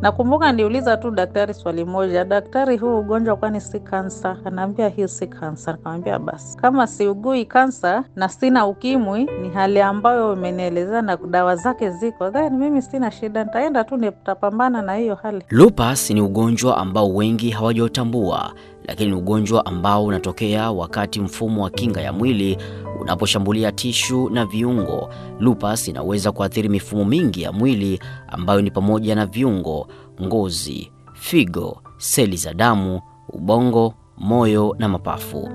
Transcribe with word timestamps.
Nakumbuka 0.00 0.52
niliuliza 0.52 0.96
tu 0.96 1.10
daktari 1.10 1.54
swali 1.54 1.84
moja, 1.84 2.24
daktari, 2.24 2.76
huu 2.76 2.98
ugonjwa 2.98 3.36
kwani 3.36 3.60
si 3.60 3.80
kansa? 3.80 4.36
Anaambia 4.44 4.88
hii 4.88 5.08
si 5.08 5.26
kansa. 5.26 5.72
Nikamwambia 5.72 6.18
basi, 6.18 6.56
kama 6.58 6.86
siugui 6.86 7.44
kansa 7.44 8.04
na 8.16 8.28
sina 8.28 8.66
ukimwi, 8.66 9.24
ni 9.42 9.48
hali 9.48 9.80
ambayo 9.80 10.32
umenielezea 10.32 11.02
na 11.02 11.16
dawa 11.16 11.56
zake 11.56 11.90
ziko, 11.90 12.30
then 12.30 12.56
mimi 12.56 12.82
sina 12.82 13.10
shida, 13.10 13.44
nitaenda 13.44 13.84
tu 13.84 13.96
nitapambana 13.96 14.82
na 14.82 14.94
hiyo 14.96 15.14
hali. 15.14 15.44
Lupus 15.50 16.10
ni 16.10 16.20
ugonjwa 16.20 16.76
ambao 16.76 17.14
wengi 17.14 17.50
hawajautambua, 17.50 18.52
lakini 18.84 19.10
ni 19.10 19.16
ugonjwa 19.16 19.66
ambao 19.66 20.04
unatokea 20.04 20.70
wakati 20.70 21.20
mfumo 21.20 21.62
wa 21.64 21.70
kinga 21.70 22.00
ya 22.00 22.12
mwili 22.12 22.58
unaposhambulia 23.00 23.72
tishu 23.72 24.30
na 24.30 24.46
viungo. 24.46 25.08
Lupus 25.40 25.88
inaweza 25.88 26.32
kuathiri 26.32 26.68
mifumo 26.68 27.04
mingi 27.04 27.42
ya 27.42 27.52
mwili 27.52 28.00
ambayo 28.28 28.62
ni 28.62 28.70
pamoja 28.70 29.14
na 29.14 29.26
viungo, 29.26 29.88
ngozi, 30.22 30.92
figo, 31.12 31.82
seli 31.98 32.36
za 32.36 32.54
damu, 32.54 33.00
ubongo, 33.28 33.94
moyo 34.18 34.76
na 34.78 34.88
mapafu. 34.88 35.48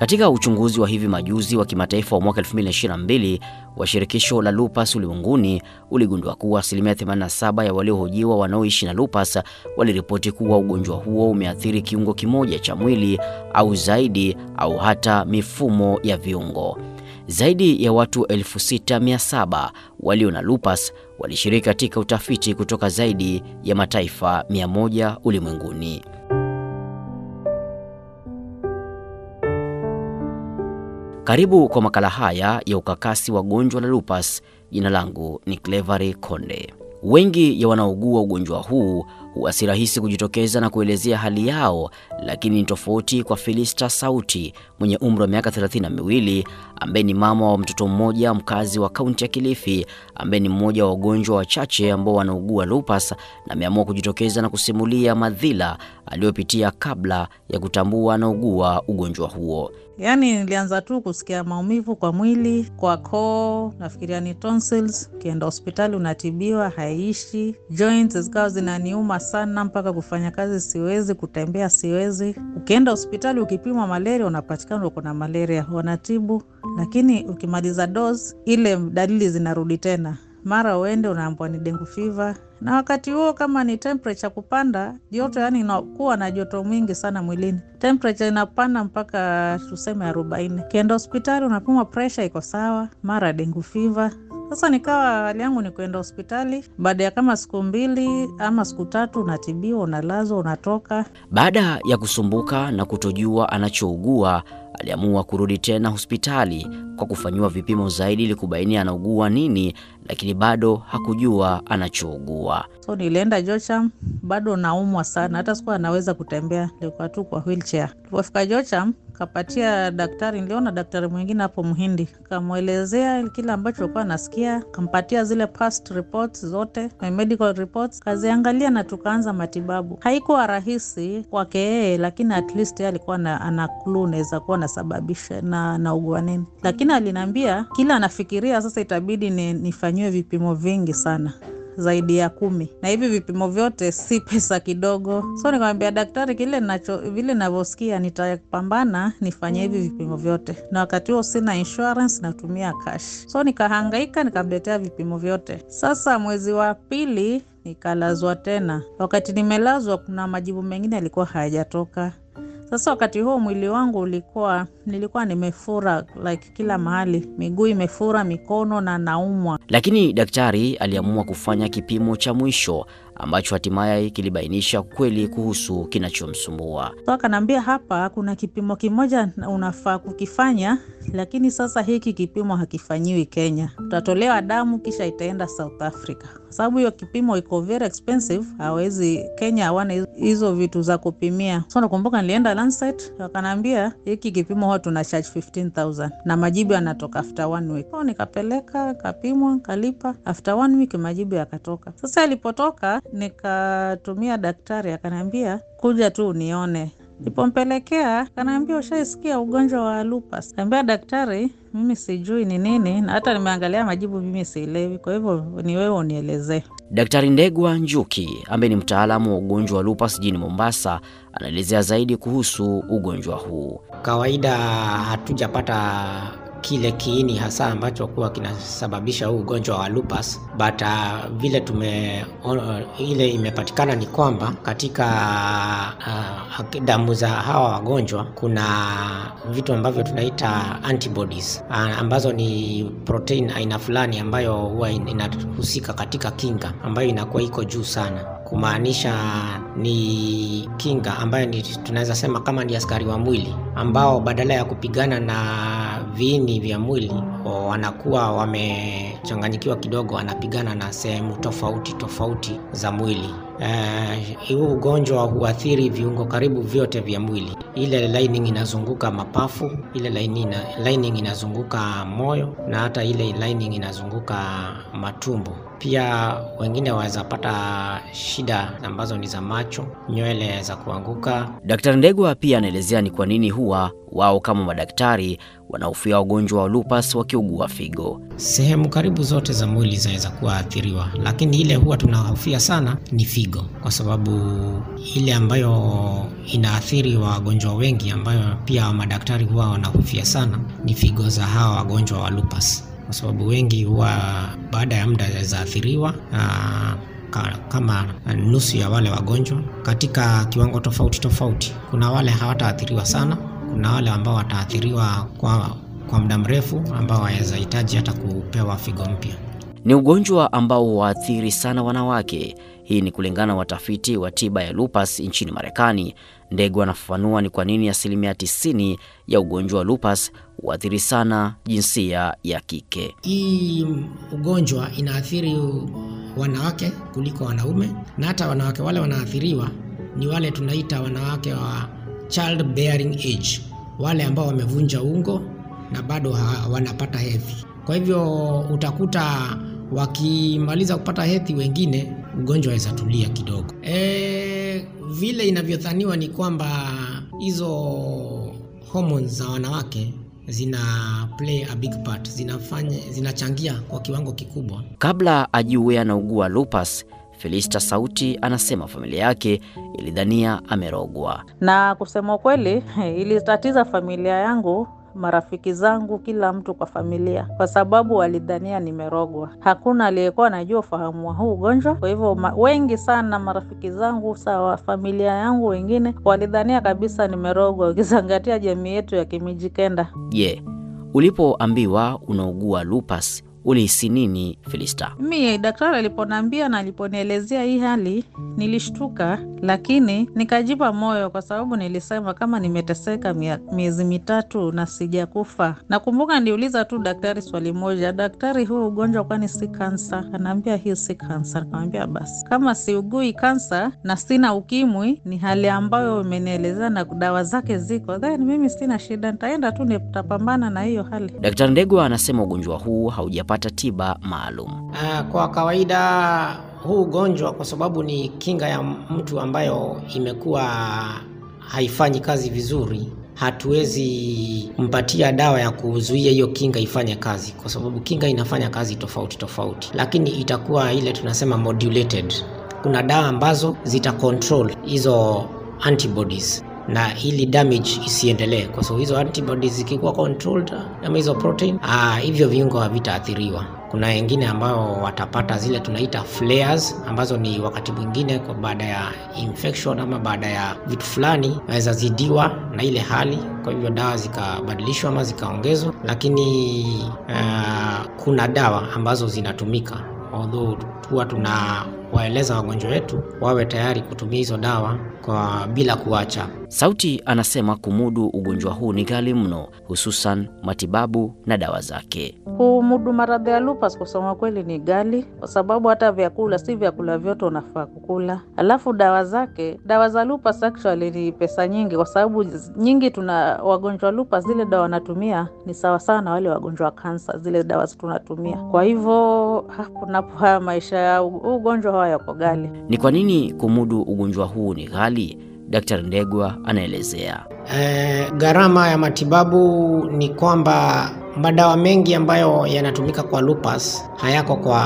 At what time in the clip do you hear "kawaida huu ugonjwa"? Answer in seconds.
425.48-427.52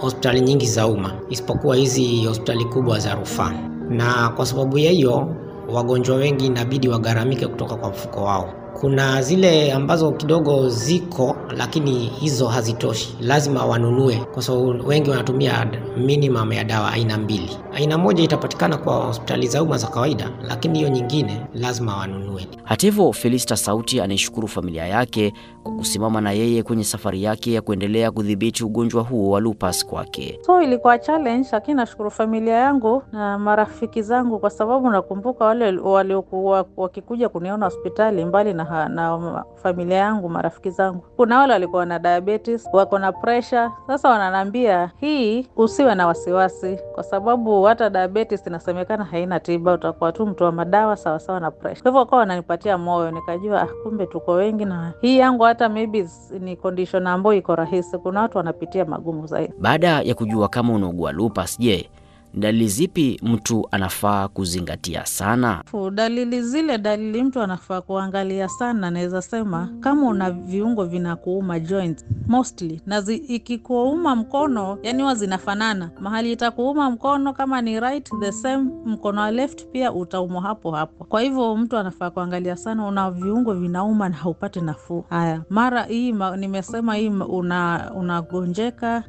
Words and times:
hospitali 0.00 0.40
nyingi 0.40 0.66
za 0.66 0.86
umma 0.86 1.12
isipokuwa 1.30 1.76
hizi 1.76 2.24
hospitali 2.24 2.64
kubwa 2.64 2.98
za 2.98 3.14
rufaa, 3.14 3.52
na 3.88 4.28
kwa 4.36 4.46
sababu 4.46 4.78
ya 4.78 4.90
hiyo 4.90 5.28
wagonjwa 5.72 6.16
wengi 6.16 6.46
inabidi 6.46 6.88
wagharamike 6.88 7.46
kutoka 7.46 7.74
kwa 7.76 7.88
mfuko 7.90 8.24
wao. 8.24 8.65
Kuna 8.80 9.22
zile 9.22 9.72
ambazo 9.72 10.12
kidogo 10.12 10.68
ziko 10.68 11.36
lakini 11.56 11.92
hizo 12.06 12.48
hazitoshi, 12.48 13.16
lazima 13.20 13.64
wanunue, 13.66 14.16
kwa 14.34 14.42
sababu 14.42 14.88
wengi 14.88 15.10
wanatumia 15.10 15.66
minimum 15.96 16.52
ya 16.52 16.64
dawa 16.64 16.92
aina 16.92 17.18
mbili. 17.18 17.56
Aina 17.74 17.98
moja 17.98 18.24
itapatikana 18.24 18.76
kwa 18.76 18.94
hospitali 18.96 19.46
za 19.48 19.62
umma 19.62 19.78
za 19.78 19.86
kawaida, 19.86 20.30
lakini 20.48 20.78
hiyo 20.78 20.90
nyingine 20.90 21.46
lazima 21.54 21.96
wanunue. 21.96 22.46
Hata 22.64 22.86
hivyo, 22.86 23.12
Felista 23.12 23.56
Sauti 23.56 24.00
anaishukuru 24.00 24.48
familia 24.48 24.86
yake 24.86 25.32
kwa 25.62 25.72
kusimama 25.72 26.20
na 26.20 26.32
yeye 26.32 26.62
kwenye 26.62 26.84
safari 26.84 27.22
yake 27.22 27.52
ya 27.52 27.62
kuendelea 27.62 28.10
kudhibiti 28.10 28.64
ugonjwa 28.64 29.02
huo 29.02 29.30
wa 29.30 29.40
lupus 29.40 29.86
kwake. 29.86 30.38
So 30.46 30.62
ilikuwa 30.62 30.98
challenge, 30.98 31.48
lakini 31.52 31.76
nashukuru 31.76 32.10
familia 32.10 32.54
yangu 32.54 33.02
na 33.12 33.38
marafiki 33.38 34.02
zangu, 34.02 34.38
kwa 34.38 34.50
sababu 34.50 34.90
nakumbuka 34.90 35.44
wale 35.44 35.78
waliokuwa 35.78 36.66
wakikuja 36.76 37.28
kuniona 37.28 37.64
hospitali 37.66 38.24
mbali 38.24 38.52
na 38.54 38.65
na, 38.70 38.88
na 38.88 39.44
familia 39.54 39.96
yangu, 39.98 40.28
marafiki 40.28 40.70
zangu, 40.70 41.04
kuna 41.16 41.38
wale 41.38 41.52
walikuwa 41.52 41.86
na 41.86 41.98
diabetes, 41.98 42.68
wako 42.72 42.98
na 42.98 43.12
pressure. 43.12 43.70
Sasa 43.86 44.08
wananiambia 44.08 44.90
hii, 45.00 45.46
usiwe 45.56 45.94
na 45.94 46.06
wasiwasi, 46.06 46.78
kwa 46.94 47.02
sababu 47.04 47.62
hata 47.62 47.90
diabetes 47.90 48.46
inasemekana 48.46 49.04
haina 49.04 49.40
tiba, 49.40 49.72
utakuwa 49.72 50.12
tu 50.12 50.26
mtu 50.26 50.44
wa 50.44 50.52
madawa 50.52 50.96
sawasawa 50.96 51.40
na 51.40 51.50
pressure. 51.50 51.82
Kwa 51.82 51.90
hivyo 51.90 52.00
wakawa 52.00 52.20
wananipatia 52.20 52.78
moyo, 52.78 53.10
nikajua 53.10 53.62
ah, 53.62 53.66
kumbe 53.82 54.06
tuko 54.06 54.32
wengi, 54.32 54.64
na 54.64 54.92
hii 55.00 55.18
yangu 55.18 55.42
hata 55.42 55.68
maybe 55.68 56.08
ni 56.40 56.56
condition 56.56 57.06
ambayo 57.06 57.36
iko 57.36 57.56
rahisi. 57.56 57.98
Kuna 57.98 58.20
watu 58.22 58.38
wanapitia 58.38 58.84
magumu 58.84 59.26
zaidi. 59.26 59.54
Baada 59.58 60.00
ya 60.00 60.14
kujua 60.14 60.48
kama 60.48 60.72
unaugua 60.72 61.12
lupus, 61.12 61.58
je, 61.58 61.90
dalili 62.36 62.68
zipi 62.68 63.20
mtu 63.22 63.68
anafaa 63.70 64.28
kuzingatia 64.28 65.06
sana? 65.06 65.62
Dalili 65.94 66.42
zile 66.42 66.78
dalili 66.78 67.22
mtu 67.22 67.40
anafaa 67.40 67.80
kuangalia 67.80 68.48
sana, 68.48 68.90
naweza 68.90 69.22
sema 69.22 69.68
kama 69.80 70.06
una 70.08 70.30
viungo 70.30 70.84
vinakuuma 70.84 71.60
joints 71.60 72.06
mostly, 72.26 72.80
na 72.86 73.02
ikikuuma 73.28 74.16
mkono, 74.16 74.78
yani 74.82 75.02
huwa 75.02 75.14
zinafanana 75.14 75.90
mahali 76.00 76.32
itakuuma 76.32 76.90
mkono, 76.90 77.32
kama 77.32 77.62
ni 77.62 77.80
right 77.80 78.10
the 78.20 78.32
same, 78.32 78.70
mkono 78.84 79.20
wa 79.20 79.30
left 79.30 79.66
pia 79.66 79.92
utaumwa 79.92 80.42
hapo 80.42 80.70
hapo. 80.70 81.04
Kwa 81.04 81.20
hivyo 81.20 81.56
mtu 81.56 81.76
anafaa 81.76 82.10
kuangalia 82.10 82.56
sana, 82.56 82.86
una 82.86 83.10
viungo 83.10 83.54
vinauma 83.54 84.08
na 84.08 84.16
haupate 84.16 84.60
nafuu. 84.60 85.04
Haya, 85.10 85.42
mara 85.50 85.82
hii 85.82 86.12
ma, 86.12 86.36
nimesema 86.36 86.94
hii 86.94 87.08
una 87.08 87.90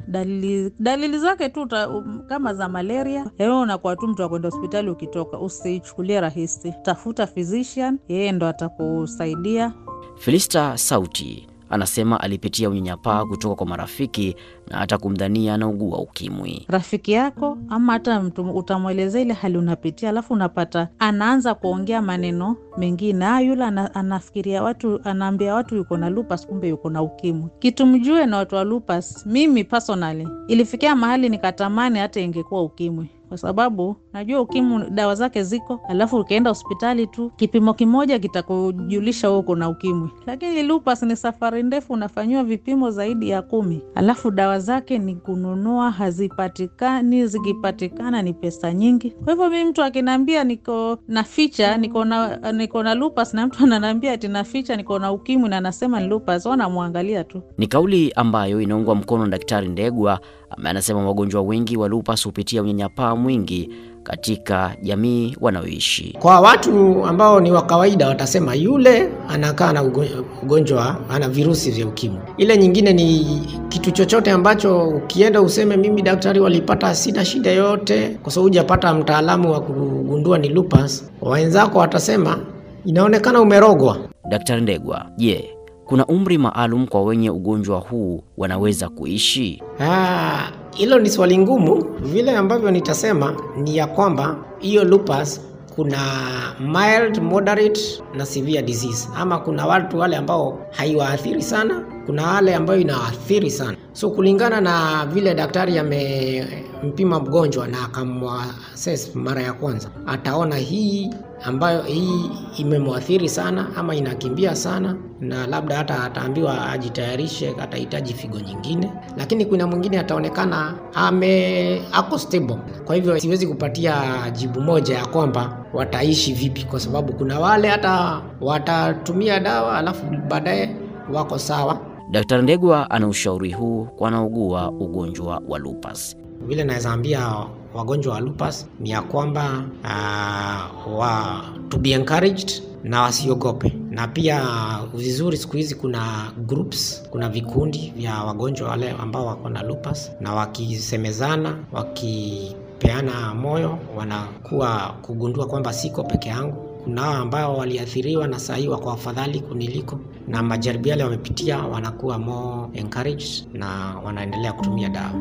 dalili 0.08 0.74
dalili 0.80 1.20
zake 1.20 1.50
tu 1.50 1.62
um, 1.62 2.22
kama 2.28 2.54
za 2.54 2.70
malaria 2.70 3.17
Ewe 3.38 3.54
unakuwa 3.60 3.96
tu 3.96 4.08
mtu 4.08 4.24
akwenda 4.24 4.50
hospitali, 4.50 4.90
ukitoka 4.90 5.40
usichukulie 5.40 6.22
rahisi, 6.22 6.74
tafuta 6.84 7.28
physician, 7.28 8.00
yeye 8.08 8.32
ndo 8.32 8.48
atakusaidia. 8.48 9.74
Filista 10.16 10.78
Sauti 10.78 11.48
anasema 11.70 12.20
alipitia 12.20 12.70
unyanyapaa 12.70 13.26
kutoka 13.26 13.56
kwa 13.56 13.66
marafiki 13.68 14.36
na 14.70 14.78
hata 14.78 14.98
kumdhania 14.98 15.54
anaugua 15.54 16.00
ukimwi. 16.00 16.66
Rafiki 16.68 17.12
yako 17.12 17.58
ama 17.70 17.94
hata 17.94 18.22
mtu 18.22 18.42
utamwelezea 18.52 19.22
ile 19.22 19.34
hali 19.34 19.58
unapitia, 19.58 20.10
alafu 20.10 20.34
unapata 20.34 20.88
anaanza 21.00 21.54
kuongea 21.56 22.02
maneno 22.02 22.56
mengine, 22.78 23.26
ah, 23.26 23.42
yule 23.42 23.64
ana, 23.64 23.96
anafikiria 23.96 24.64
watu, 24.64 25.00
anaambia 25.04 25.54
watu 25.56 25.76
yuko 25.76 25.98
na 25.98 26.10
lupus, 26.10 26.48
kumbe 26.48 26.70
yuko 26.70 26.90
na 26.90 27.02
ukimwi. 27.02 27.50
Kitu 27.60 27.86
mjue 27.86 28.26
na 28.26 28.38
watu 28.38 28.56
wa 28.56 28.64
lupus, 28.64 29.26
mimi 29.26 29.64
personally 29.64 30.28
ilifikia 30.48 30.96
mahali 30.96 31.30
nikatamani 31.30 32.00
hata 32.00 32.22
ingekuwa 32.22 32.64
ukimwi 32.64 33.10
kwa 33.30 33.38
sababu 33.38 33.96
najua 34.18 34.42
ukimwi 34.42 34.84
dawa 34.90 35.16
zake 35.16 35.44
ziko, 35.44 35.80
alafu 35.90 36.18
ukienda 36.18 36.50
hospitali 36.50 37.08
tu 37.08 37.32
kipimo 37.36 37.74
kimoja 37.74 38.20
kitakujulisha 38.20 39.28
wewe 39.30 39.40
uko 39.40 39.56
na 39.56 39.70
ukimwi. 39.70 40.10
Lakini 40.26 40.64
lupus 40.64 41.04
ni 41.04 41.16
safari 41.16 41.64
ndefu, 41.64 41.94
unafanyiwa 41.94 42.44
vipimo 42.44 42.92
zaidi 42.92 43.30
ya 43.30 43.42
kumi, 43.42 43.82
alafu 43.96 44.32
dawa 44.32 44.60
zake 44.60 44.98
ni 44.98 45.16
kununua, 45.16 45.92
hazipatikani. 45.92 47.28
Zikipatikana 47.28 48.22
ni 48.22 48.34
pesa 48.34 48.74
nyingi. 48.74 49.10
Kwa 49.12 49.34
hivyo 49.34 49.50
mi 49.50 49.64
mtu 49.64 49.84
akiniambia 49.84 50.44
niko 50.44 50.98
na 51.08 51.24
ficha 51.24 51.78
niko 51.78 52.06
na 52.06 52.52
niko 52.52 52.84
na 52.84 52.96
lupus, 52.96 53.34
na 53.34 53.48
mtu 53.48 53.64
ananiambia 53.64 54.14
ati 54.14 54.28
na 54.28 54.44
ficha 54.44 54.76
niko 54.76 55.00
na 55.00 55.12
ukimwi 55.12 55.50
na 55.50 55.58
anasema 55.58 56.00
ni 56.00 56.08
lupus, 56.08 56.46
wanamwangalia 56.46 57.24
tu. 57.24 57.42
Ni 57.58 57.68
kauli 57.68 58.12
ambayo 58.16 58.62
inaungwa 58.62 58.96
mkono 58.96 59.24
na 59.24 59.30
Daktari 59.30 59.68
Ndegwa 59.68 60.20
ambaye 60.50 60.70
anasema 60.72 61.06
wagonjwa 61.06 61.42
wengi 61.42 61.78
wa 61.78 61.88
lupus 61.88 62.26
hupitia 62.26 62.62
unyanyapaa 62.62 63.16
mwingi 63.16 63.70
katika 64.08 64.76
jamii 64.82 65.36
wanaoishi. 65.42 66.16
Kwa 66.20 66.40
watu 66.40 67.06
ambao 67.06 67.40
ni 67.40 67.52
wa 67.52 67.62
kawaida 67.62 68.08
watasema 68.08 68.56
yule 68.56 69.10
anakaa 69.30 69.74
na 69.74 69.84
ugonjwa, 70.44 70.98
ana 71.10 71.30
virusi 71.30 71.72
vya 71.72 71.88
ukimwi. 71.88 72.20
Ile 72.38 72.58
nyingine 72.58 72.94
ni 72.94 73.42
kitu 73.70 73.92
chochote 73.92 74.32
ambacho 74.32 74.88
ukienda 74.88 75.42
useme 75.42 75.78
mimi 75.78 76.02
daktari 76.02 76.40
walipata 76.40 76.96
sina 76.96 77.26
shida 77.26 77.52
yoyote, 77.52 78.10
kwa 78.24 78.32
sababu 78.32 78.44
hujapata 78.48 78.94
mtaalamu 78.94 79.52
wa 79.52 79.60
kugundua 79.62 80.38
ni 80.38 80.50
lupus, 80.50 81.10
wenzako 81.22 81.80
watasema 81.80 82.40
inaonekana 82.86 83.42
umerogwa. 83.42 83.98
Daktari 84.30 84.62
Ndegwa, 84.62 85.06
je, 85.18 85.28
yeah, 85.30 85.44
kuna 85.88 86.06
umri 86.06 86.38
maalum 86.38 86.88
kwa 86.88 87.04
wenye 87.04 87.30
ugonjwa 87.30 87.80
huu 87.80 88.22
wanaweza 88.38 88.90
kuishi? 88.90 89.64
Hilo 90.76 91.00
ni 91.00 91.10
swali 91.10 91.38
ngumu. 91.38 91.86
Vile 92.00 92.32
ambavyo 92.38 92.72
nitasema 92.72 93.36
ni 93.58 93.78
ya 93.78 93.88
kwamba 93.88 94.36
hiyo 94.60 94.84
lupus 94.84 95.42
kuna 95.76 95.98
mild, 96.60 97.22
moderate 97.22 97.82
na 98.16 98.26
severe 98.26 98.62
disease, 98.62 99.10
ama 99.16 99.40
kuna 99.40 99.66
watu 99.66 99.98
wale 100.00 100.16
ambao 100.18 100.60
haiwaathiri 100.72 101.42
sana, 101.42 101.84
kuna 102.06 102.28
wale 102.28 102.56
ambayo 102.56 102.80
inawaathiri 102.80 103.52
sana. 103.52 103.78
So 103.94 104.10
kulingana 104.10 104.62
na 104.62 105.06
vile 105.14 105.34
daktari 105.36 105.76
amempima 106.82 107.20
mgonjwa 107.20 107.68
na 107.68 107.84
akamwassess 107.86 109.16
mara 109.16 109.42
ya 109.42 109.54
kwanza, 109.54 109.90
ataona 110.08 110.56
hii 110.56 111.10
ambayo 111.44 111.82
hii 111.82 112.32
imemwathiri 112.58 113.30
sana 113.30 113.68
ama 113.76 113.96
inakimbia 113.96 114.56
sana, 114.56 114.96
na 115.20 115.48
labda 115.48 115.76
hata 115.78 116.04
ataambiwa 116.04 116.70
ajitayarishe, 116.72 117.56
atahitaji 117.62 118.14
figo 118.14 118.40
nyingine. 118.40 118.92
Lakini 119.18 119.46
kuna 119.46 119.68
mwingine 119.68 120.00
ataonekana 120.00 120.76
ame 120.94 121.82
ako 121.92 122.18
stable. 122.18 122.58
Kwa 122.86 122.96
hivyo 122.96 123.20
siwezi 123.20 123.48
kupatia 123.48 123.96
jibu 124.32 124.62
moja 124.62 124.96
ya 124.98 125.06
kwamba 125.06 125.66
wataishi 125.74 126.34
vipi, 126.34 126.64
kwa 126.64 126.80
sababu 126.80 127.14
kuna 127.14 127.40
wale 127.40 127.68
hata 127.68 128.22
watatumia 128.42 129.40
dawa 129.40 129.78
alafu 129.78 130.06
baadaye 130.30 130.76
wako 131.14 131.40
sawa. 131.40 131.80
Daktari 132.12 132.44
Ndegwa 132.44 132.92
ana 132.92 133.08
ushauri 133.08 133.52
huu 133.52 133.86
kwa 133.96 134.06
wanaougua 134.06 134.72
ugonjwa 134.72 135.42
wa 135.48 135.60
lupus. 135.60 136.18
Vile 136.42 136.64
naweza 136.64 136.92
ambia 136.92 137.34
wagonjwa 137.74 138.14
wa 138.14 138.20
lupus 138.20 138.68
ni 138.80 138.90
ya 138.90 139.02
kwamba 139.02 139.64
uh, 139.84 141.00
wa 141.00 141.42
to 141.70 141.78
be 141.78 141.92
encouraged 141.92 142.64
na 142.84 143.02
wasiogope, 143.02 143.74
na 143.90 144.08
pia 144.08 144.42
vizuri, 144.94 145.38
siku 145.38 145.58
hizi 145.58 145.76
kuna 145.76 146.32
groups, 146.48 147.04
kuna 147.10 147.30
vikundi 147.30 147.94
vya 147.98 148.24
wagonjwa 148.24 148.70
wale 148.70 148.92
ambao 148.92 149.26
wako 149.26 149.50
na 149.50 149.64
lupus, 149.64 150.12
na 150.20 150.34
wakisemezana, 150.34 151.58
wakipeana 151.72 153.34
moyo, 153.36 153.80
wanakuwa 153.98 154.96
kugundua 155.02 155.46
kwamba 155.48 155.74
siko 155.74 156.04
peke 156.04 156.30
yangu. 156.30 156.54
Kuna 156.84 157.02
hao 157.02 157.14
ambao 157.16 157.58
waliathiriwa 157.58 158.28
na 158.28 158.40
sahii 158.40 158.68
wako 158.68 158.92
afadhali 158.92 159.40
kuniliko, 159.40 160.00
na 160.28 160.44
majaribu 160.44 160.88
yale 160.88 161.04
wamepitia, 161.04 161.58
wanakuwa 161.58 162.18
more 162.20 162.70
encouraged 162.80 163.48
na 163.54 163.96
wanaendelea 164.06 164.54
kutumia 164.54 164.90
dawa. 164.90 165.12